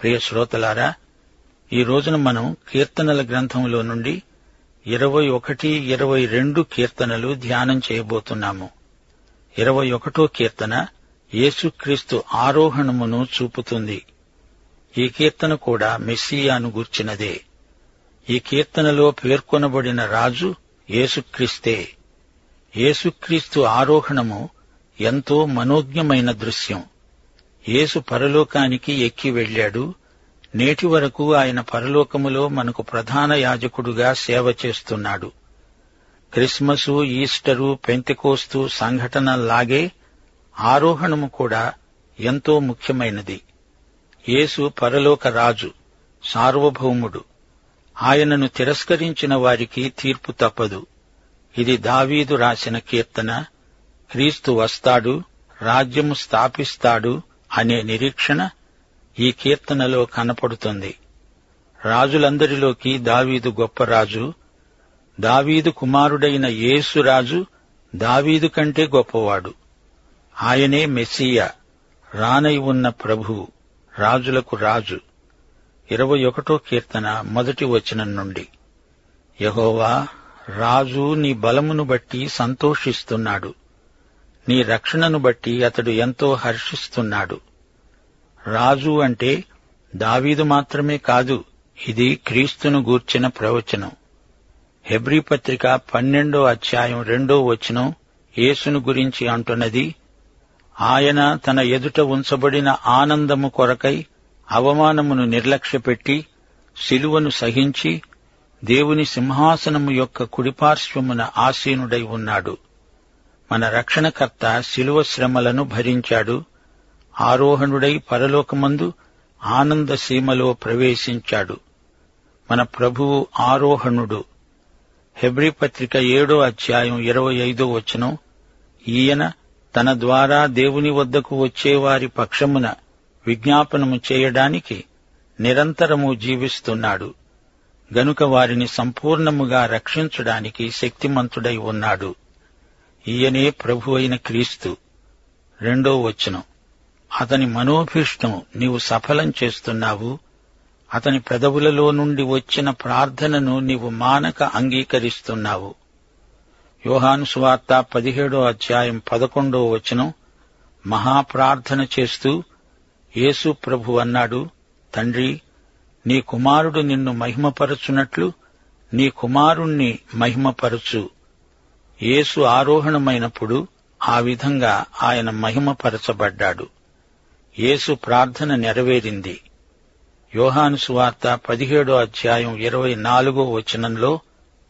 [0.00, 0.94] ప్రియ శ్రోతలారా
[1.72, 4.22] ఈ రోజున మనం కీర్తనల గ్రంథంలో నుండి
[4.86, 8.70] ఇరవై ఒకటి ఇరవై రెండు కీర్తనలు ధ్యానం చేయబోతున్నాము.
[9.58, 10.86] ఇరవై ఒకటో కీర్తన
[11.34, 14.02] యేసుక్రీస్తు ఆరోహణమును చూపుతుంది.
[14.98, 17.40] ఈ కీర్తన కూడా మెస్సియాను గూర్చినదే.
[18.30, 20.54] ఈ కీర్తనలో పేర్కొనబడిన రాజు
[20.90, 21.88] యేసుక్రీస్తే.
[22.76, 24.48] యేసుక్రీస్తు ఆరోహణము
[25.00, 26.84] ఎంతో మనోజ్ఞమైన దృశ్యం.
[27.68, 29.94] యేసు పరలోకానికి ఎక్కి వెళ్ళాడు.
[30.54, 35.32] నేటి వరకు ఆయన పరలోకములో మనకు ప్రధాన యాజకుడుగా సేవ చేస్తున్నాడు.
[36.32, 39.92] క్రిస్మసు ఈస్టరు పెంతెకోస్తు సంఘటనల్లాగే
[40.60, 41.72] ఆరోహణము కూడా
[42.20, 43.40] ఎంతో ముఖ్యమైనది.
[44.28, 45.70] యేసు పరలోక రాజు
[46.24, 47.24] సార్వభౌముడు.
[48.02, 50.86] ఆయనను తిరస్కరించిన వారికి తీర్పు తప్పదు.
[51.58, 53.44] ఇది దావీదు రాసిన కీర్తన.
[54.10, 55.22] క్రీస్తు వస్తాడు
[55.62, 57.22] రాజ్యము స్థాపిస్తాడు
[57.58, 58.50] అనే నిరీక్షణ
[59.18, 60.94] ఈ కీర్తనలో కనపడుతుంది.
[61.84, 64.34] రాజులందరిలోకి దావీదు గొప్ప రాజు
[65.20, 67.46] దావీదు కుమారుడైన యేసురాజు
[67.94, 69.54] దావీదు కంటే గొప్పవాడు.
[70.42, 71.50] ఆయనే మెస్సియా
[72.14, 73.48] రానై ఉన్న ప్రభువు
[73.98, 75.00] రాజులకు రాజు.
[75.90, 78.48] ఇరవై ఒకటో కీర్తన మొదటి వచనం నుండి.
[79.40, 80.08] యహోవా
[80.56, 83.54] రాజు నీ బలమును బట్టి సంతోషిస్తున్నాడు.
[84.48, 87.40] నీ రక్షణను బట్టి అతడు ఎంతో హర్షిస్తున్నాడు.
[88.46, 89.44] రాజు అంటే
[89.96, 91.44] దావీదు మాత్రమే కాదు
[91.88, 93.90] ఇది క్రీస్తును గూర్చిన ప్రవచనం.
[94.86, 97.94] హెబ్రీ పత్రిక పన్నెండో అధ్యాయం రెండో వచనం
[98.38, 99.94] యేసును గురించి అంటున్నది
[100.80, 104.06] ఆయన తన ఎదుట ఉంచబడిన ఆనందము కొరకై
[104.50, 106.26] అవమానమును నిర్లక్ష్యపెట్టి
[106.88, 108.02] శిలువను సహించి
[108.64, 112.56] దేవుని సింహాసనము యొక్క కుడిపార్శ్వమున ఆసీనుడై ఉన్నాడు.
[113.52, 116.44] మన రక్షణకర్త శిలువ శ్రమలను భరించాడు.
[117.20, 118.92] ఆరోహణుడై పరలోకమందు
[119.44, 121.60] ఆనంద సీమలో ప్రవేశించాడు.
[122.50, 124.24] మన ప్రభువు ఆరోహణుడు.
[125.16, 128.18] హెబ్రీ పత్రిక ఏడో అధ్యాయం ఇరవై ఐదో వచనం
[128.88, 129.32] ఈయన
[129.76, 132.74] తన ద్వారా దేవుని వద్దకు వచ్చేవారి పక్షమున
[133.26, 134.84] విజ్ఞాపనము చేయడానికి
[135.40, 137.14] నిరంతరము జీవిస్తున్నాడు.
[137.98, 142.14] గనుక వారిని సంపూర్ణముగా రక్షించడానికి శక్తిమంతుడై ఉన్నాడు.
[143.08, 144.76] ఈయనే ప్రభు అయిన క్రీస్తు.
[145.62, 146.42] రెండో వచనం.
[147.20, 150.18] అతని మనోభీష్టం నీవు సఫలం చేస్తున్నావు.
[150.94, 155.74] అతని పెదవులలో నుండి వచ్చిన ప్రార్థనను నీవు మానక అంగీకరిస్తున్నావు.
[156.86, 160.12] యోహాను సువార్త పదిహేడో అధ్యాయం పదకొండో వచనం.
[160.86, 162.44] మహాప్రార్థన చేస్తూ
[163.16, 164.50] యేసు ప్రభు అన్నాడు
[164.94, 165.40] తండ్రి
[166.06, 168.32] నీ కుమారుడు నిన్ను మహిమపరచునట్లు
[168.94, 171.10] నీ కుమారుణ్ణి మహిమపరచు.
[172.02, 173.68] యేసు ఆరోహణమైనప్పుడు
[174.08, 176.66] ఆ విధంగా ఆయన మహిమపరచబడ్డాడు.
[177.58, 179.40] యేసు ప్రార్థన నెరవేరింది.
[180.34, 184.20] యోహాను సువార్త పదిహేడో అధ్యాయం ఇరవై నాలుగో వచనంలో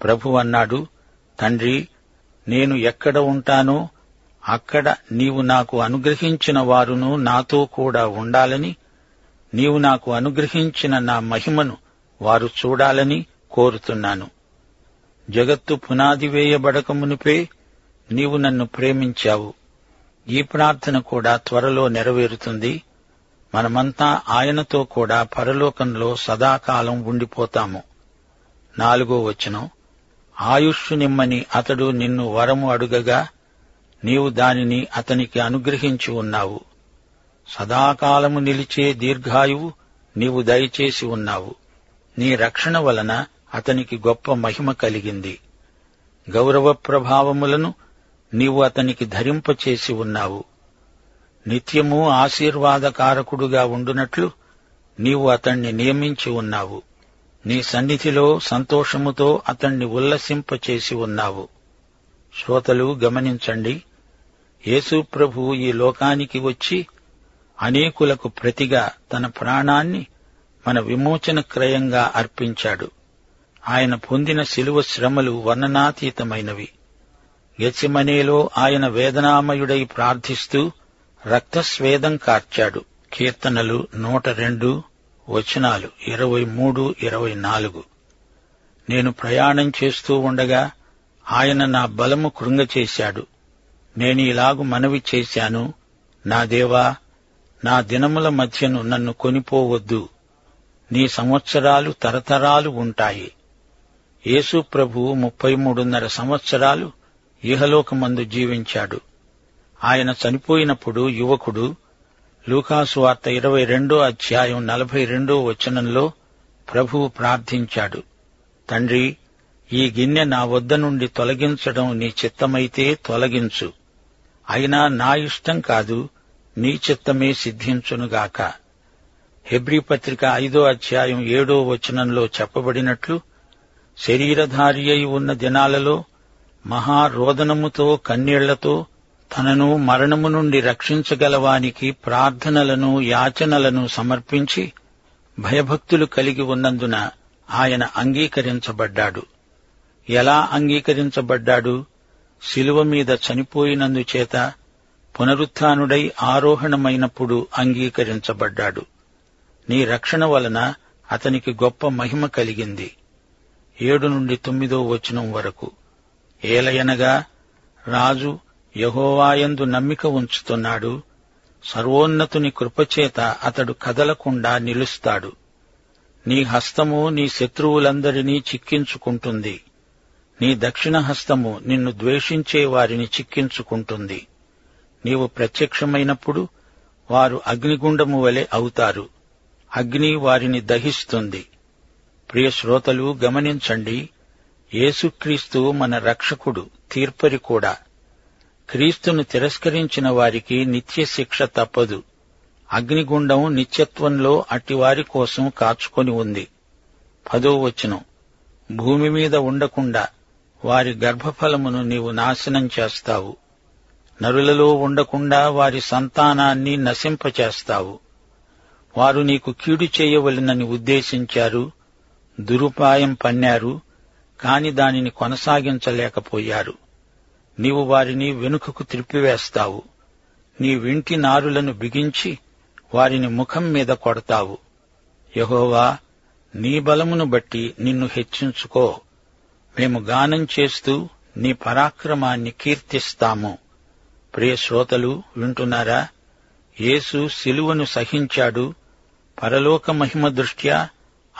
[0.04, 0.86] ప్రభు అన్నాడు
[1.40, 1.88] తండ్రి
[2.48, 3.88] నేను ఎక్కడ ఉంటానో
[4.48, 8.76] అక్కడ నీవు నాకు అనుగ్రహించిన వారును నాతో కూడా ఉండాలని
[9.54, 11.76] నీవు నాకు అనుగ్రహించిన నా మహిమను
[12.22, 14.39] వారు చూడాలని కోరుతున్నాను.
[15.30, 17.48] జగత్తు పునాది వేయబడకమునుపే
[18.12, 19.54] నీవు నన్ను ప్రేమించావు.
[20.28, 22.82] ఈ ప్రార్థన కూడా త్వరలో నెరవేరుతుంది.
[23.54, 27.82] మనమంతా ఆయనతో కూడా పరలోకంలో సదాకాలం ఉండిపోతాము.
[28.78, 29.70] నాలుగో వచనం.
[30.40, 33.28] ఆయుష్షు నిమ్మని అతడు నిన్ను వరము అడుగగా
[34.04, 36.60] నీవు దానిని అతనికి అనుగ్రహించి ఉన్నావు.
[37.48, 39.72] సదాకాలము నిలిచే దీర్ఘాయువు
[40.16, 41.54] నీవు దయచేసి ఉన్నావు.
[42.18, 43.24] నీ రక్షణ వలన
[43.54, 45.40] అతనికి గొప్ప మహిమ కలిగింది.
[46.30, 47.74] గౌరవ ప్రభావములను
[48.34, 50.44] నీవు అతనికి ధరింపచేసి ఉన్నావు.
[51.46, 54.30] నిత్యము ఆశీర్వాదకారకుడుగా ఉండునట్లు
[55.00, 56.82] నీవు అతణ్ణి నియమించి ఉన్నావు.
[57.46, 61.48] నీ సన్నిధిలో సంతోషముతో అతణ్ణి ఉల్లసింపచేసి ఉన్నావు.
[62.44, 63.82] శ్రోతలు గమనించండి
[64.66, 66.86] యేసుప్రభు ఈ లోకానికి వచ్చి
[67.62, 70.06] అనేకులకు ప్రతిగా తన ప్రాణాన్ని
[70.68, 72.90] మన విమోచన క్రయంగా అర్పించాడు.
[73.68, 76.68] ఆయన పొందిన శిలువ శ్రమలు వర్ణనాతీతమైనవి.
[77.62, 80.72] గెచ్చిమనేలో ఆయన వేదనామయుడై ప్రార్థిస్తూ
[81.26, 82.84] రక్తస్వేదం కార్చాడు.
[83.12, 84.82] కీర్తనలు నూట రెండు
[85.28, 87.84] వచనాలు ఇరవై మూడు ఇరవై నాలుగు.
[88.90, 90.70] నేను ప్రయాణం చేస్తూ ఉండగా
[91.30, 93.26] ఆయన నా బలము కృంగచేశాడు
[93.98, 95.74] నేను ఇలాగు మనవి చేశాను.
[96.26, 96.96] నా దేవా
[97.64, 100.08] నా దినముల మధ్యను నన్ను కొనిపోవద్దు.
[100.92, 103.32] నీ సంవత్సరాలు తరతరాలు ఉంటాయి.
[104.26, 106.92] యేసు ప్రభువు ముప్పై మూడున్నర సంవత్సరాలు
[107.44, 109.00] ఇహలోకమందు జీవించాడు.
[109.84, 111.76] ఆయన చనిపోయినప్పుడు యువకుడు
[112.48, 116.12] లూకాసు వార్త ఇరవై రెండో అధ్యాయం నలభై రెండో వచనంలో
[116.72, 118.02] ప్రభువు ప్రార్థించాడు.
[118.70, 119.16] తండ్రి
[119.72, 123.72] ఈ గిన్నె నా వద్ద నుండి తొలగించడం నీ చిత్తమైతే తొలగించు.
[124.50, 126.08] అయినా నా ఇష్టం కాదు
[126.58, 128.42] నీ చిత్తమే సిద్ధించునుగాక
[129.46, 133.29] హెబ్రీ పత్రిక ఐదో అధ్యాయం ఏడో వచనంలో చెప్పబడినట్లు
[134.00, 136.04] శరీరధారి అయి ఉన్న దినాలలో
[136.66, 138.86] మహారోదనముతో కన్నీళ్ళతో
[139.38, 144.72] తనను మరణము నుండి రక్షించగలవానికి ప్రార్థనలను యాచనలను సమర్పించి
[145.38, 147.10] భయభక్తులు కలిగి ఉన్నందున
[147.50, 149.22] ఆయన అంగీకరించబడ్డాడు.
[150.10, 151.84] ఎలా అంగీకరించబడ్డాడు?
[152.42, 154.52] శిలువ మీద చనిపోయినందుచేత
[155.20, 158.82] పునరుత్డై ఆరోహణమైనప్పుడు అంగీకరించబడ్డాడు.
[159.70, 160.74] నీ రక్షణ వలన
[161.12, 162.96] అతనికి గొప్ప మహిమ కలిగింది.
[163.82, 165.70] ఏడు నుండి తొమ్మిదో వచనం వరకు.
[166.44, 167.24] ఏలయనగా
[167.88, 168.38] రాజు
[168.76, 171.02] యహోవాయందు నమ్మిక ఉంచుతున్నాడు.
[171.64, 175.32] సర్వోన్నతుని కృపచేత అతడు కదలకుండా నిలుస్తాడు.
[176.26, 179.60] నీ హస్తము నీ శత్రువులందరినీ చిక్కించుకుంటుంది.
[180.42, 184.26] నీ దక్షిణ హస్తము నిన్ను ద్వేషించే వారిని చిక్కించుకుంటుంది.
[185.06, 186.48] నీవు ప్రత్యక్షమైనప్పుడు
[187.10, 189.08] వారు అగ్నిగుండము వలె అవుతారు.
[189.76, 191.46] అగ్ని వారిని దహిస్తుంది.
[192.32, 194.08] ప్రియ శ్రోతలు గమనించండి
[194.74, 197.76] యేసుక్రీస్తు మన రక్షకుడు తీర్పరి కూడా.
[198.70, 202.02] క్రీస్తును తిరస్కరించిన వారికి నిత్య శిక్ష తప్పదు.
[202.72, 206.48] అగ్నిగుండం నిత్యత్వంలో అట్టివారి కోసం కాచుకొని ఉంది.
[207.34, 208.00] పదో వచనం.
[208.76, 210.08] భూమి మీద ఉండకుండా
[210.64, 213.36] వారి గర్భఫలమును నీవు నాశనం చేస్తావు.
[214.22, 217.98] నరులలో ఉండకుండా వారి సంతానాన్ని నశింపచేస్తావు.
[218.96, 221.79] వారు నీకు కీడు చేయవలనని ఉద్దేశించారు.
[222.40, 223.80] దురుపాయం పన్నారు
[224.40, 226.74] కాని దానిని కొనసాగించలేకపోయారు.
[227.58, 229.82] నీవు వారిని వెనుకకు త్రిప్పివేస్తావు.
[230.60, 232.38] నీ వింటి నారులను బిగించి
[232.94, 234.58] వారిని ముఖం మీద కొడతావు.
[235.36, 235.98] యహోవా
[236.54, 239.00] నీ బలమును బట్టి నిన్ను హెచ్చించుకో.
[239.78, 243.58] మేము గానం చేస్తూ నీ పరాక్రమాన్ని కీర్తిస్తాము.
[244.36, 246.08] ప్రియ శ్రోతలు వింటున్నారా?
[246.80, 248.74] యేసు శిలువను సహించాడు.
[249.42, 250.88] పరలోక మహిమ దృష్ట్యా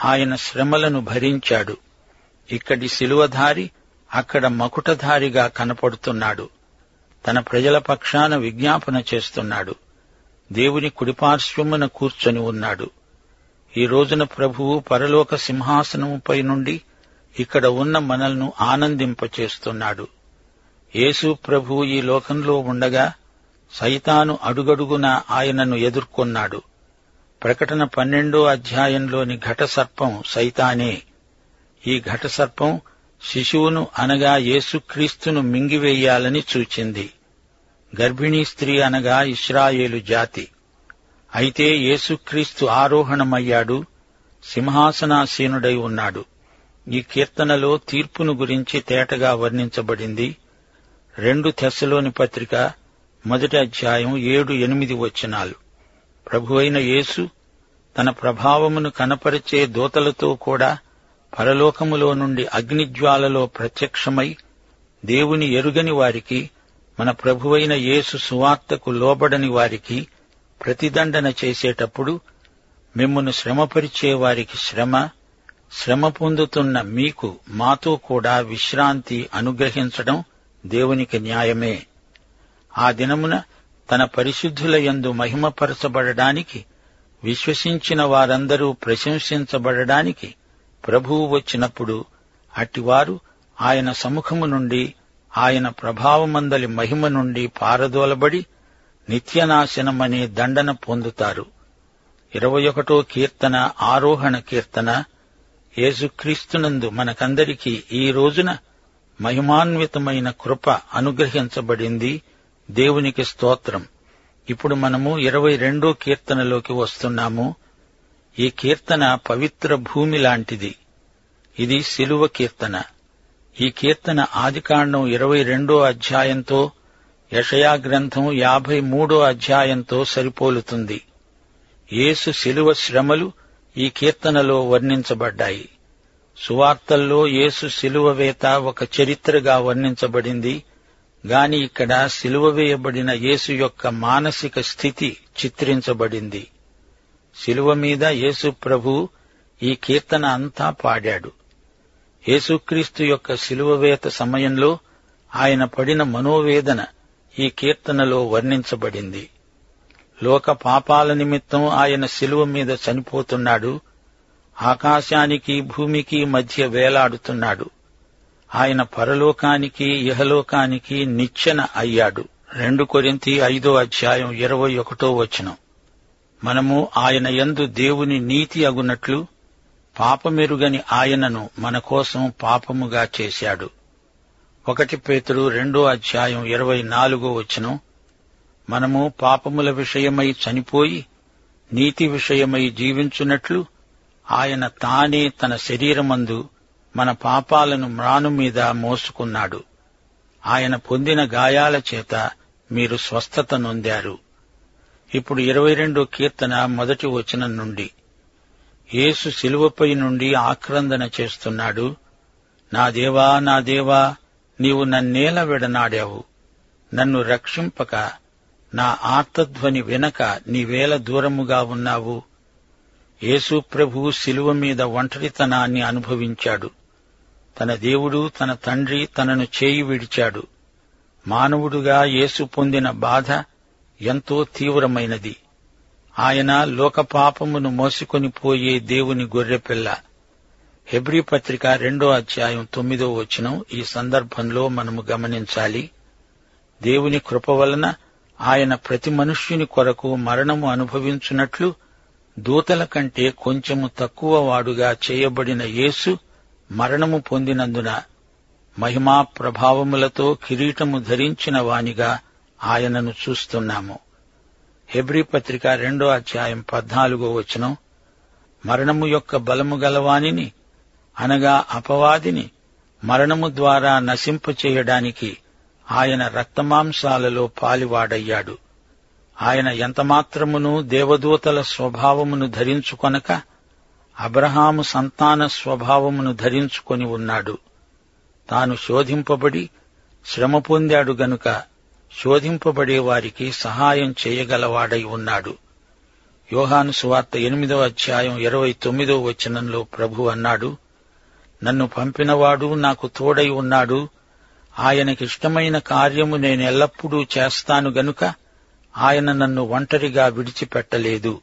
[0.05, 1.77] ఆయన శ్రమలను భరించాడు.
[2.51, 3.71] ఇక్కడి శిలువధారి
[4.13, 6.49] అక్కడ మకుటధారిగా కనపడుతున్నాడు.
[7.27, 9.75] తన ప్రజల పక్షాన విజ్ఞాపన చేస్తున్నాడు.
[10.51, 12.89] దేవుని కుడిపార్శ్వమున కూర్చొని ఉన్నాడు.
[13.77, 16.81] ఈ రోజున ప్రభువు పరలోక సింహాసనముపై నుండి
[17.39, 20.07] ఇక్కడ ఉన్న మనల్ను ఆనందింపచేస్తున్నాడు.
[20.95, 23.13] యేసు ప్రభువు ఈ లోకంలో ఉండగా
[23.73, 26.61] సైతాను అడుగడుగున ఆయనను ఎదుర్కొన్నాడు.
[27.43, 31.01] ప్రకటన పన్నెండో అధ్యాయంలోని ఘటసర్పం సైతానే.
[31.87, 32.81] ఈ ఘటసర్పం
[33.23, 37.09] శిశువును అనగా యేసుక్రీస్తును మింగివేయాలని చూచింది.
[38.01, 40.47] గర్భిణీ స్త్రీ అనగా ఇస్రాయేలు జాతి.
[41.35, 43.85] అయితే యేసుక్రీస్తు ఆరోహణమయ్యాడు
[44.43, 46.25] సింహాసనాసీనుడై ఉన్నాడు.
[46.91, 50.35] ఈ కీర్తనలో తీర్పును గురించి తేటగా వర్ణించబడింది.
[51.17, 52.71] రెండు తెస్సలోని పత్రిక
[53.27, 55.60] మొదటి అధ్యాయం ఏడు ఎనిమిది వచనాలు.
[56.27, 57.29] ప్రభువైన యేసు
[57.97, 60.77] తన ప్రభావమును కనపరిచే దూతలతో కూడా
[61.39, 64.35] పరలోకములో నుండి అగ్నిజ్వాలలో ప్రత్యక్షమై
[65.05, 66.49] దేవుని ఎరుగని వారికి
[66.99, 70.07] మన ప్రభువైన యేసు సువార్తకు లోబడని వారికి
[70.65, 72.19] ప్రతిదండన చేసేటప్పుడు
[72.97, 75.09] మిమ్మను శ్రమపరిచే వారికి శ్రమ
[75.73, 80.23] శ్రమ పొందుతున్న మీకు మాతో కూడా విశ్రాంతి అనుగ్రహించడం
[80.65, 81.85] దేవునికి న్యాయమే.
[82.77, 83.43] ఆ దినమున
[83.91, 86.65] తన పరిశుద్ధులయందు మహిమపరచబడడానికి
[87.23, 90.35] విశ్వసించిన వారందరూ ప్రశంసించబడడానికి
[90.87, 92.05] ప్రభువు వచ్చినప్పుడు
[92.57, 93.19] అట్టివారు
[93.61, 94.93] ఆయన సముఖము నుండి
[95.37, 98.45] ఆయన ప్రభావమందలి మహిమ నుండి పారదోలబడి
[99.09, 101.45] నిత్యనాశనమనే దండన పొందుతారు.
[102.35, 105.03] ఇరవై ఒకటో కీర్తన ఆరోహణ కీర్తన
[105.77, 108.57] యేసుక్రీస్తునందు మనకందరికీ ఈ రోజున
[109.21, 112.21] మహిమాన్వితమైన కృప అనుగ్రహించబడింది.
[112.71, 113.85] దేవునికి స్తోత్రం.
[114.49, 117.55] ఇప్పుడు మనము ఇరవై రెండో కీర్తనలోకి వస్తున్నాము.
[118.39, 120.75] ఈ కీర్తన పవిత్ర భూమి లాంటిది.
[121.59, 122.81] ఇది శిలువ కీర్తన.
[123.61, 126.71] ఈ కీర్తన ఆదికాండం ఇరవై రెండో అధ్యాయంతో
[127.33, 131.01] యషయా గ్రంథం యాభై మూడో అధ్యాయంతో సరిపోలుతుంది.
[131.93, 133.31] యేసు శిలువ శ్రమలు
[133.77, 135.69] ఈ కీర్తనలో వర్ణించబడ్డాయి.
[136.37, 140.63] సువార్తల్లో యేసు శిలువ వేత ఒక చరిత్రగా వర్ణించబడింది.
[141.27, 146.47] గాని ఇక్కడ శిలువ వేయబడిన యేసు యొక్క మానసిక స్థితి చిత్రించబడింది.
[147.35, 149.09] శిలువ మీద యేసు ప్రభు
[149.63, 151.31] ఈ కీర్తన అంతా పాడాడు.
[152.29, 154.79] యేసుక్రీస్తు యొక్క శిలువవేత సమయంలో
[155.35, 156.85] ఆయన పడిన మనోవేదన
[157.39, 159.29] ఈ కీర్తనలో వర్ణించబడింది.
[160.23, 163.79] లోక పాపాల నిమిత్తం ఆయన శిలువ మీద చనిపోతున్నాడు.
[164.61, 167.69] ఆకాశానికి భూమికి మధ్య వేలాడుతున్నాడు.
[168.55, 172.25] ఆయన పరలోకానికి ఇహలోకానికి నిచ్చెన అయ్యాడు.
[172.53, 175.57] రెండు కొరింతి ఐదో అధ్యాయం ఇరవై ఒకటో వచనం.
[176.43, 179.27] మనము ఆయన యందు దేవుని నీతి అగునట్లు
[179.99, 183.69] పాపమెరుగని ఆయనను మన కోసం పాపముగా చేశాడు.
[184.69, 187.79] ఒకటి పేతుడు రెండో అధ్యాయం ఇరవై నాలుగో వచనం.
[188.69, 191.05] మనము పాపముల విషయమై చనిపోయి
[191.73, 193.65] నీతి విషయమై జీవించున్నట్లు
[194.31, 196.49] ఆయన తానే తన శరీరమందు
[196.95, 199.63] మన పాపాలను మ్రాను మీద మోసుకున్నాడు.
[200.45, 202.31] ఆయన పొందిన గాయాల చేత
[202.71, 204.17] మీరు స్వస్థత నొందారు.
[205.15, 207.91] ఇప్పుడు ఇరవై రెండో కీర్తన మొదటి వచనం నుండి.
[208.93, 211.95] యేసు శిలువపై నుండి ఆక్రందన చేస్తున్నాడు.
[212.73, 214.15] నా దేవా నా దేవా
[214.61, 216.23] నీవు నన్నేల విడనాడావు.
[216.93, 218.11] నన్ను రక్షింపక
[218.73, 222.23] నా ఆర్తధ్వని వినక నీవేల దూరముగా ఉన్నావు.
[223.23, 226.71] యేసు ప్రభు శిలువ మీద ఒంటరితనాన్ని అనుభవించాడు.
[227.59, 230.43] తన దేవుడు తన తండ్రి తనను చేయి విడిచాడు.
[231.27, 233.43] మానవుడుగా యేసు పొందిన బాధ
[234.01, 235.35] ఎంతో తీవ్రమైనది.
[236.19, 239.95] ఆయన లోకపాపమును మోసుకొని పోయే దేవుని గొర్రెపిల్ల.
[240.87, 245.89] హెబ్రీ పత్రిక రెండో అధ్యాయం తొమ్మిదో వచనం ఈ సందర్భంలో మనము గమనించాలి.
[246.83, 247.93] దేవుని కృప వలన
[248.41, 251.73] ఆయన ప్రతి మనుష్యుని కొరకు మరణము అనుభవించున్నట్లు
[252.39, 256.17] దూతల కంటే కొంచెము తక్కువ వాడుగా చేయబడిన యేసు
[256.71, 258.01] మరణము పొందినందున
[258.79, 262.19] మహిమా ప్రభావములతో కిరీటము ధరించిన వానిగా
[262.63, 263.99] ఆయనను చూస్తున్నాము.
[264.89, 267.77] హెబ్రీ పత్రిక రెండో అధ్యాయం పద్నాలుగో వచనం
[268.65, 270.51] మరణము యొక్క బలము గలవానిని
[271.19, 272.49] అనగా అపవాదిని
[273.03, 275.37] మరణము ద్వారా నశింపచేయడానికి
[275.91, 278.57] ఆయన రక్తమాంసాలలో పాలివాడయ్యాడు.
[279.41, 283.50] ఆయన ఎంతమాత్రమును దేవదూతల స్వభావమును ధరించుకొనక
[284.21, 287.57] అబ్రహాము సంతాన స్వభావమును ధరించుకొని ఉన్నాడు.
[288.49, 289.69] తాను శోధింపబడి
[290.25, 291.61] శ్రమ పొందాడు గనుక
[292.23, 295.57] శోధింపబడే వారికి సహాయం చేయగలవాడై ఉన్నాడు.
[296.53, 300.77] యోహాను సువార్త ఎనిమిదవ అధ్యాయం ఇరవై తొమ్మిదో వచనంలో ప్రభు అన్నాడు
[301.63, 304.09] నన్ను పంపినవాడు నాకు తోడై ఉన్నాడు.
[304.79, 308.33] ఆయనకిష్టమైన కార్యము నేనెల్లప్పుడూ చేస్తాను గనుక
[308.97, 311.41] ఆయన నన్ను ఒంటరిగా విడిచిపెట్టలేదు.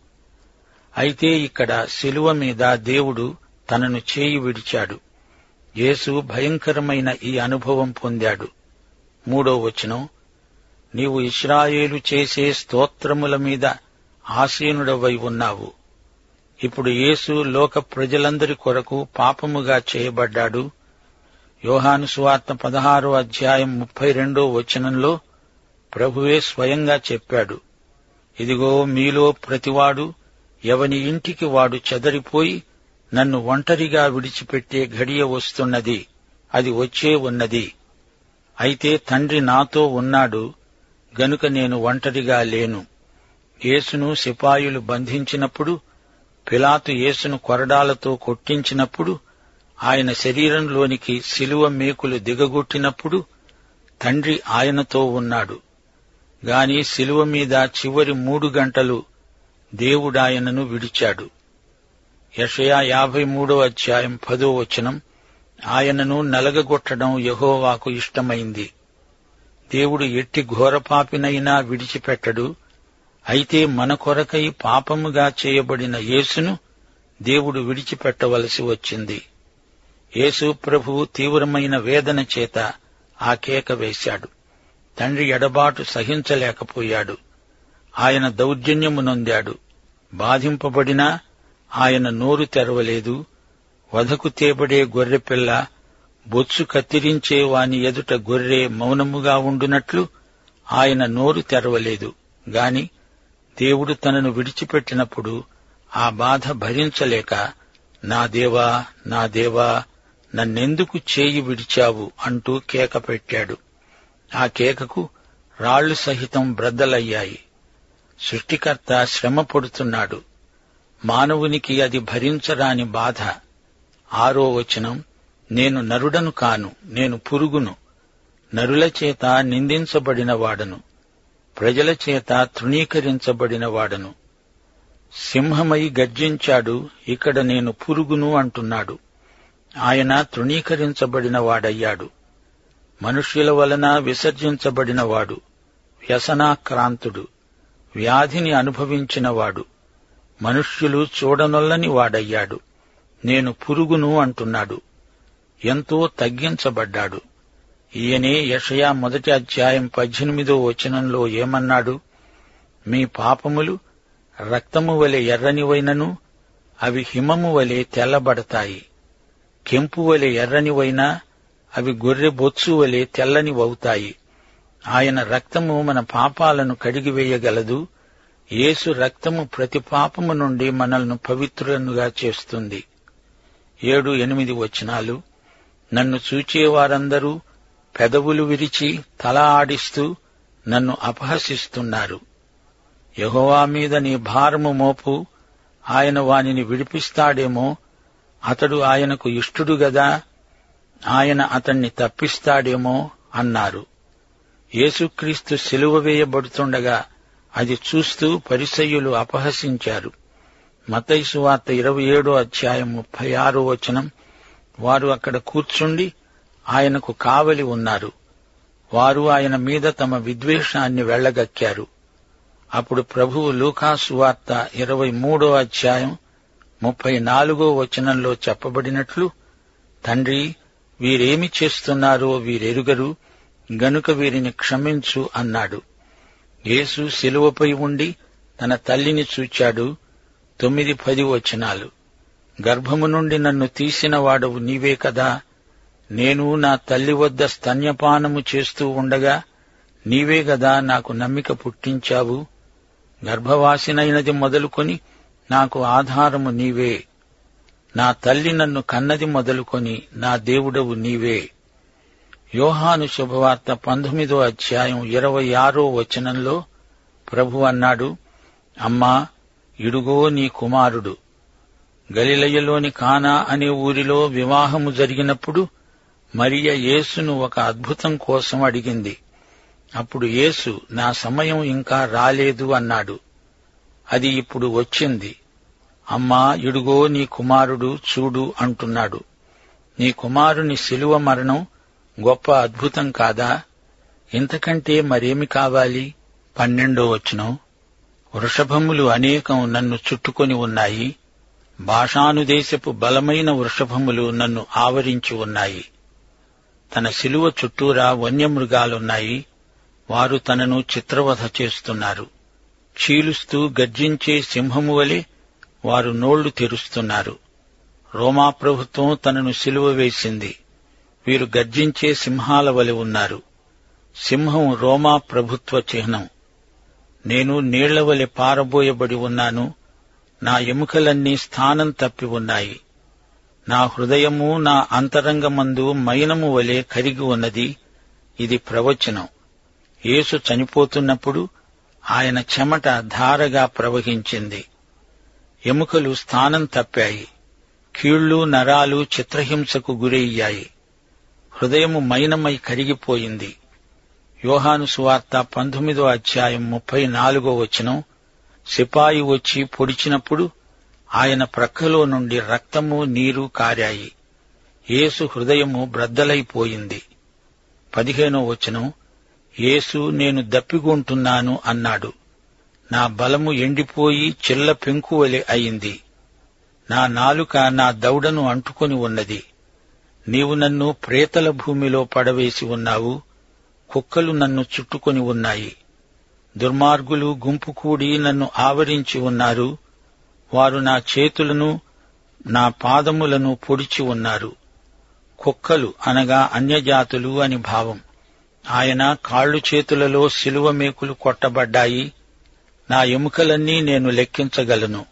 [0.98, 3.36] అయితే ఇక్కడ శిలువ మీద దేవుడు
[3.70, 5.00] తనను చేయి విడిచాడు.
[5.76, 8.48] యేసు భయంకరమైన ఈ అనుభవం పొందాడు.
[9.28, 10.08] మూడో వచనం
[10.94, 13.66] నీవు ఇస్రాయేలు చేసే స్తోత్రముల మీద
[14.30, 15.72] ఆసీనుడవై ఉన్నావు.
[16.64, 20.70] ఇప్పుడు యేసు లోక ప్రజలందరి కొరకు పాపముగా చేయబడ్డాడు.
[21.64, 25.20] యోహాను సువార్త పదహారో అధ్యాయం ముప్పై రెండో వచనంలో
[25.94, 27.60] ప్రభువే స్వయంగా చెప్పాడు
[28.40, 30.14] ఇదిగో మీలో ప్రతివాడు
[30.64, 32.62] ఎవని ఇంటికి వాడు చెదరిపోయి
[33.14, 36.06] నన్ను ఒంటరిగా విడిచిపెట్టే ఘడియ వస్తున్నది
[36.54, 37.72] అది వచ్చే ఉన్నది.
[38.60, 40.54] అయితే తండ్రి నాతో ఉన్నాడు
[41.20, 42.86] గనుక నేను ఒంటరిగా లేను.
[43.64, 45.80] యేసును సిపాయులు బంధించినప్పుడు
[46.52, 49.18] పిలాతు యేసును కొరడాలతో కొట్టించినప్పుడు
[49.82, 53.24] ఆయన శరీరంలోనికి శిలువ మేకులు దిగగొట్టినప్పుడు
[54.02, 55.60] తండ్రి ఆయనతో ఉన్నాడు.
[56.46, 59.04] గాని శిలువ మీద చివరి మూడు గంటలు
[59.74, 61.30] దేవుడాయనను విడిచాడు.
[62.38, 65.00] యషయా యాభై మూడో అధ్యాయం పదో వచనం
[65.66, 68.72] ఆయనను నలగగొట్టడం యహోవాకు ఇష్టమైంది.
[69.74, 72.54] దేవుడు ఎట్టి ఘోరపాపినైనా విడిచిపెట్టడు.
[73.28, 76.58] అయితే మన కొరకై పాపముగా చేయబడిన యేసును
[77.22, 79.22] దేవుడు విడిచిపెట్టవలసి వచ్చింది.
[80.16, 82.72] యేసు ప్రభువు తీవ్రమైన వేదన చేత
[83.22, 84.28] ఆ కేక వేశాడు.
[84.98, 87.16] తండ్రి ఎడబాటు సహించలేకపోయాడు.
[87.98, 89.58] ఆయన దౌర్జన్యము నొందాడు.
[90.14, 91.18] బాధింపబడినా
[91.76, 93.24] ఆయన నోరు తెరవలేదు.
[93.94, 95.66] వధకు తేబడే గొర్రెపిల్ల
[96.28, 100.08] బొత్సు కత్తిరించే వాని ఎదుట గొర్రె మౌనముగా ఉండునట్లు
[100.72, 102.14] ఆయన నోరు తెరవలేదు.
[102.50, 102.90] గాని
[103.60, 105.44] దేవుడు తనను విడిచిపెట్టినప్పుడు
[105.96, 107.50] ఆ బాధ భరించలేక
[108.04, 109.82] నా దేవా నా దేవా
[110.34, 113.56] నన్నెందుకు చేయి విడిచావు అంటూ కేక పెట్టాడు.
[114.34, 115.08] ఆ కేకకు
[115.60, 117.38] రాళ్ళు సహితం బ్రద్దలయ్యాయి.
[118.20, 120.22] సృష్టికర్త శ్రమ పడుతున్నాడు.
[121.04, 123.16] మానవునికి అది భరించరాని బాధ.
[124.14, 125.04] ఆరో వచనం
[125.52, 127.76] నేను నరుడను కాను నేను పురుగును.
[128.54, 130.80] నరుల చేత నిందించబడినవాడను
[131.60, 134.14] ప్రజల చేత తృణీకరించబడినవాడను
[135.14, 138.98] సింహమై గర్జించాడు ఇక్కడ నేను పురుగును అంటున్నాడు.
[139.78, 142.10] ఆయన తృణీకరించబడినవాడయ్యాడు
[143.02, 145.40] మనుష్యుల వలన విసర్జించబడినవాడు
[146.08, 147.28] వ్యసనాక్రాంతుడు.
[147.98, 149.64] వ్యాధిని అనుభవించినవాడు.
[150.42, 152.60] మనుష్యులు చూడనొల్లని వాడయ్యాడు.
[153.24, 154.80] నేను పురుగును అంటున్నాడు.
[155.64, 157.20] ఎంతో తగ్గించబడ్డాడు.
[157.96, 162.00] ఈయనే యషయా మొదటి అధ్యాయం పద్దెనిమిదో వచనంలో ఏమన్నాడు?
[162.86, 163.78] మీ పాపములు
[164.50, 166.18] రక్తము వలె ఎర్రనివైనను
[166.82, 168.84] అవి హిమము వలె తెల్లబడతాయి.
[169.66, 171.20] కెంపు వలె ఎర్రనివైనా
[171.76, 174.14] అవి గొర్రె బొత్సు వలె తెల్లనివవుతాయి.
[174.86, 177.86] ఆయన రక్తము మన పాపాలను కడిగివేయగలదు.
[178.52, 182.84] యేసు రక్తము ప్రతి పాపము నుండి మనల్ని పవిత్రులనుగా చేస్తుంది.
[183.84, 185.22] ఏడు ఎనిమిది వచనాలు.
[185.94, 187.40] నన్ను చూచేవారందరూ
[188.00, 190.16] పెదవులు విరిచి తల ఆడిస్తూ
[190.68, 192.20] నన్ను అపహసిస్తున్నారు.
[193.18, 195.26] యహోవా మీద నీ భారము మోపు
[195.90, 197.76] ఆయన వానిని విడిపిస్తాడేమో
[198.44, 200.22] అతడు ఆయనకు ఇష్టుడు గదా
[201.06, 203.86] ఆయన అతన్ని తప్పిస్తాడేమో అన్నారు.
[204.74, 207.04] యేసుక్రీస్తు సిలువ వేయబడుతుండగా
[207.56, 210.12] అది చూస్తూ పరిసయ్యులు అపహసించారు.
[210.90, 214.10] మతైసు వార్త ఇరవై ఏడో అధ్యాయం ముప్పై ఆరో వచనం.
[214.80, 216.12] వారు అక్కడ కూర్చుండి
[216.68, 218.12] ఆయనకు కావలి ఉన్నారు.
[218.94, 221.86] వారు ఆయన మీద తమ విద్వేషాన్ని వెళ్ళగక్కారు
[222.74, 226.16] అప్పుడు ప్రభువు లూకాసు వార్త ఇరవై మూడో అధ్యాయం
[226.82, 229.30] ముప్పై నాలుగో వచనంలో చెప్పబడినట్లు
[230.06, 230.56] తండ్రి
[231.00, 233.16] వీరేమి చేస్తున్నారో వీరెరుగరు.
[233.72, 235.82] గనుక వీరిని క్షమించు అన్నాడు.
[236.66, 238.16] యేసు శిలువపై ఉండి
[238.62, 239.96] తన తల్లిని చూచాడు.
[240.60, 241.90] తొమ్మిది పది వచనాలు.
[242.68, 245.40] గర్భము నుండి నన్ను తీసిన వాడవు నీవే కదా.
[246.10, 249.42] నేను నా తల్లి వద్ద స్తన్యపానము చేస్తూ ఉండగా
[250.06, 252.46] నీవే గదా నాకు నమ్మిక పుట్టించావు.
[253.24, 255.00] గర్భవాసినైనది మొదలుకొని
[255.50, 257.04] నాకు ఆధారము నీవే.
[257.96, 261.50] నా తల్లి నన్ను కన్నది మొదలుకొని నా దేవుడవు నీవే.
[262.54, 266.64] యోహాను శుభవార్త పంతొమ్మిదో అధ్యాయం ఇరవై ఆరో వచనంలో
[267.32, 268.16] ప్రభు అన్నాడు
[268.80, 269.26] అమ్మా
[269.80, 271.16] ఇడుగో నీ కుమారుడు.
[272.12, 275.68] గలిలయ్యలోని కానా అనే ఊరిలో వివాహము జరిగినప్పుడు
[276.36, 279.16] మరియ యేసును ఒక అద్భుతం కోసం అడిగింది.
[279.94, 283.20] అప్పుడు యేసు నా సమయం ఇంకా రాలేదు అన్నాడు.
[284.12, 285.36] అది ఇప్పుడు వచ్చింది.
[286.10, 289.20] అమ్మా ఇడుగో నీ కుమారుడు చూడు అంటున్నాడు.
[290.00, 291.66] నీ కుమారుని శిలువ మరణం
[292.20, 293.62] గొప్ప అద్భుతం కాదా?
[294.34, 296.14] ఇంతకంటే మరేమి కావాలి?
[296.58, 297.58] పన్నెండో వచనం.
[298.34, 301.16] వృషభములు అనేకం నన్ను చుట్టుకొని ఉన్నాయి.
[301.80, 305.84] భాషానుదేశపు బలమైన వృషభములు నన్ను ఆవరించి ఉన్నాయి.
[306.96, 309.44] తన శిలువ చుట్టూరా వన్యమృగాలున్నాయి.
[310.10, 312.26] వారు తనను చిత్రవధ చేస్తున్నారు.
[312.98, 315.22] చీలుస్తూ గర్జించే సింహము వలె
[315.84, 317.38] వారు నోళ్ళు తెరుస్తున్నారు.
[318.14, 320.56] రోమా ప్రభుత్వం తనను సిలువ వేసింది.
[321.28, 323.42] వీరు గర్జించే సింహాల వలె ఉన్నారు.
[324.16, 326.28] సింహం రోమా ప్రభుత్వ చిహ్నం.
[327.26, 329.74] నేను నీళ్ళ వలె పారబోయబడి ఉన్నాను.
[330.42, 332.80] నా ఎముకలన్నీ స్థానం తప్పి ఉన్నాయి.
[333.68, 337.76] నా హృదయము నా అంతరంగమందు మైనము వలె కరిగి ఉన్నది.
[338.40, 339.28] ఇది ప్రవచనం.
[340.06, 341.48] యేసు చనిపోతున్నప్పుడు
[342.10, 344.64] ఆయన చెమట ధారగా ప్రవహించింది.
[345.66, 347.28] ఎముకలు స్థానం తప్పాయి.
[347.96, 350.70] కీళ్ళు నరాలు చిత్రహింసకు గురయ్యాయి.
[351.62, 353.56] హృదయము మైనమై కరిగిపోయింది.
[354.44, 358.02] యోహాను సువార్త పంతొమ్మిదో అధ్యాయం ముప్పై నాలుగో వచనం
[358.66, 360.50] సిపాయి వచ్చి పొడిచినప్పుడు
[361.14, 364.12] ఆయన ప్రక్కలో నుండి రక్తము నీరు కారాయి.
[364.90, 367.02] యేసు హృదయము బ్రద్దలైపోయింది.
[367.96, 368.92] పదిహేనో వచనం
[369.60, 372.12] యేసు నేను దప్పిగొంటున్నాను అన్నాడు.
[372.92, 376.00] నా బలము ఎండిపోయి చిల్ల పెంకువలె అయింది.
[376.90, 379.44] నా నాలుక నా దౌడను అంటుకొని ఉన్నది.
[380.28, 383.22] నీవు నన్ను ప్రేతల భూమిలో పడవేసి ఉన్నావు
[383.90, 385.76] కుక్కలు నన్ను చుట్టుకొని ఉన్నాయి.
[386.56, 389.78] దుర్మార్గులు గుంపు కూడి నన్ను ఆవరించి ఉన్నారు.
[390.54, 391.80] వారు నా చేతులను
[392.46, 394.52] నా పాదములను పొడిచి ఉన్నారు.
[395.38, 398.00] కుక్కలు అనగా అన్యజాతులు అని భావం.
[398.70, 402.12] ఆయన కాళ్ళు చేతులలో శిలువ మేకులు కొట్టబడ్డాయి.
[402.90, 405.06] నా ఎముకలన్నీ నేను లెక్కించగలను.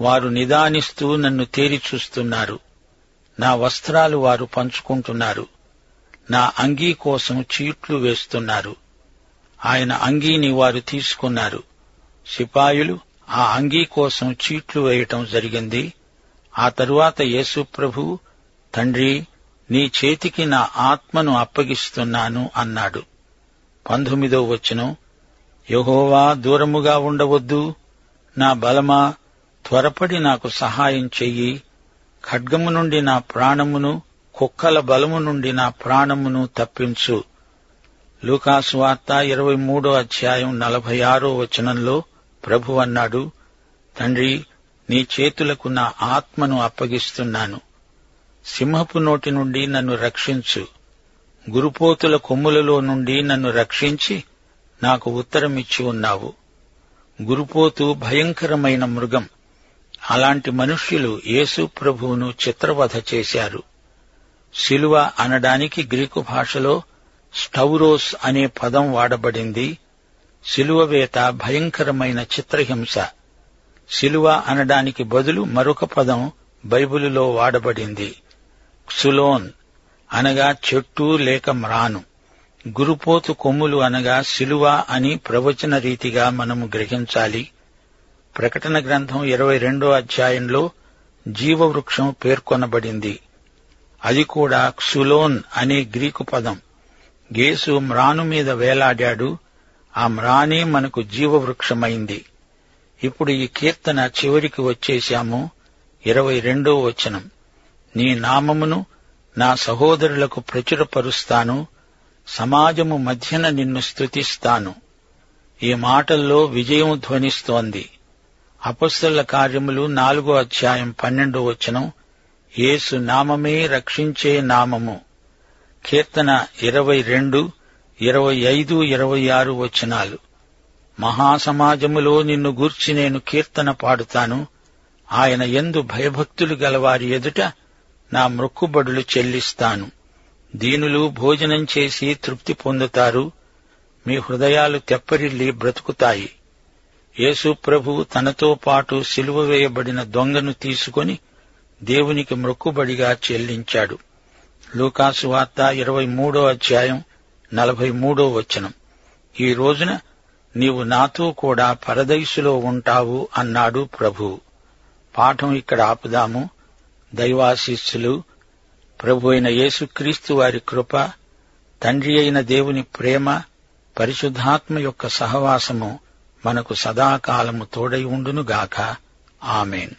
[0.00, 2.65] వారు నిదానిస్తూ నన్ను తేరి చూస్తున్నారు.
[3.40, 5.46] నా వస్త్రాలు వారు పంచుకుంటున్నారు.
[6.30, 8.76] నా అంగీ కోసం చీట్లు వేస్తున్నారు.
[9.64, 11.62] ఆయన అంగీని వారు తీసుకున్నారు.
[12.26, 12.98] సిపాయులు
[13.30, 15.92] ఆ అంగీ కోసం చీట్లు వేయటం జరిగింది.
[16.58, 18.18] ఆ తరువాత యేసు ప్రభు
[18.74, 19.26] తండ్రి
[19.70, 23.02] నీ చేతికి నా ఆత్మను అప్పగిస్తున్నాను అన్నాడు.
[23.90, 24.96] పంతొమ్మిదో వచనం
[25.70, 27.74] యహోవా దూరముగా ఉండవద్దు.
[28.38, 29.14] నా బలమా
[29.66, 31.62] త్వరపడి నాకు సహాయం చెయ్యి.
[32.32, 34.02] ఖడ్గము నుండి నా ప్రాణమును
[34.34, 37.24] కుక్కల బలము నుండి నా ప్రాణమును తప్పించు.
[38.24, 42.02] లూకాసు వార్త ఇరవై మూడో అధ్యాయం నలభై ఆరో వచనంలో
[42.46, 43.30] ప్రభు అన్నాడు
[43.98, 44.46] తండ్రి
[44.90, 47.60] నీ చేతులకు నా ఆత్మను అప్పగిస్తున్నాను.
[48.46, 50.66] సింహపు నోటి నుండి నన్ను రక్షించు.
[51.50, 54.24] గురుపోతుల కొమ్ములలో నుండి నన్ను రక్షించి
[54.82, 56.32] నాకు ఉత్తరమిచ్చి ఉన్నావు.
[57.22, 59.28] గురుపోతు భయంకరమైన మృగం.
[60.10, 63.62] అలాంటి మనుష్యులు యేసు ప్రభువును చిత్రవధ చేశారు.
[64.54, 66.82] శిలువ అనడానికి గ్రీకు భాషలో
[67.34, 69.78] స్టౌరోస్ అనే పదం వాడబడింది.
[70.46, 72.98] శిలువవేత భయంకరమైన చిత్రహింస.
[73.90, 76.32] శిలువ అనడానికి బదులు మరొక పదం
[76.64, 78.22] బైబిలులో వాడబడింది.
[78.88, 79.50] క్సులోన్
[80.12, 82.04] అనగా చెట్టు లేక మ్రాను.
[82.68, 87.50] గురుపోతు కొమ్ములు అనగా శిలువ అని ప్రవచన రీతిగా మనము గ్రహించాలి.
[88.38, 90.70] ప్రకటన గ్రంథం ఇరవై రెండో అధ్యాయంలో
[91.28, 93.18] జీవవృక్షం పేర్కొనబడింది.
[94.04, 96.60] అది కూడా క్సులోన్ అనే గ్రీకు పదం.
[97.38, 99.38] గేసు మ్రాను మీద వేలాడాడు
[99.96, 102.24] ఆ మ్రానే మనకు జీవవృక్షమైంది.
[103.04, 105.50] ఇప్పుడు ఈ కీర్తన చివరికి వచ్చేశాము
[106.06, 107.30] ఇరవై రెండో వచనం.
[107.96, 108.86] నీ నామమును
[109.38, 111.66] నా సహోదరులకు ప్రచురపరుస్తాను
[112.28, 114.74] సమాజము మధ్యన నిన్ను స్తుతిస్తాను.
[115.62, 117.90] ఈ మాటల్లో విజయం ధ్వనిస్తోంది.
[118.66, 121.92] అపస్సుల కార్యములు నాలుగో అధ్యాయం పన్నెండో వచనం
[122.58, 125.00] యేసు నామమే రక్షించే నామము.
[125.86, 127.50] కీర్తన ఇరవై రెండు
[128.00, 130.18] ఇరవై ఐదు ఇరవై ఆరు వచనాలు.
[131.00, 134.46] మహాసమాజములో నిన్ను గూర్చి నేను కీర్తన పాడుతాను.
[135.12, 137.40] ఆయన ఎందు భయభక్తులు గలవారి ఎదుట
[138.12, 139.90] నా మృక్కుబడులు చెల్లిస్తాను.
[140.56, 143.32] దీనులు భోజనం చేసి తృప్తి పొందుతారు.
[144.06, 146.30] మీ హృదయాలు తెప్పరిల్లి బ్రతుకుతాయి.
[147.20, 151.18] యేసు ప్రభువు తనతో పాటు సిలువ వేయబడిన దొంగను తీసుకొని
[151.82, 153.98] దేవునికి మొక్కుబడిగా చెల్లించాడు.
[154.76, 157.04] లూకాసు వార్త ఇరవై మూడో అధ్యాయం
[157.54, 158.72] నలభై మూడో వచనం.
[159.40, 159.98] ఈ రోజున
[160.56, 164.40] నీవు నాతో కూడా పరదైసులో ఉంటావు అన్నాడు ప్రభు.
[165.18, 166.50] పాఠం ఇక్కడ ఆపుదాము.
[167.14, 168.22] దైవాశీస్సులు
[169.02, 170.96] ప్రభు అయిన యేసుక్రీస్తు వారి కృప
[171.82, 173.42] తండ్రి అయిన దేవుని ప్రేమ
[173.98, 176.05] పరిశుద్ధాత్మ యొక్క సహవాసము
[176.46, 178.96] మనకు సదాకాలము తోడై ఉండునుగాక.
[179.44, 179.90] ఆమెన్.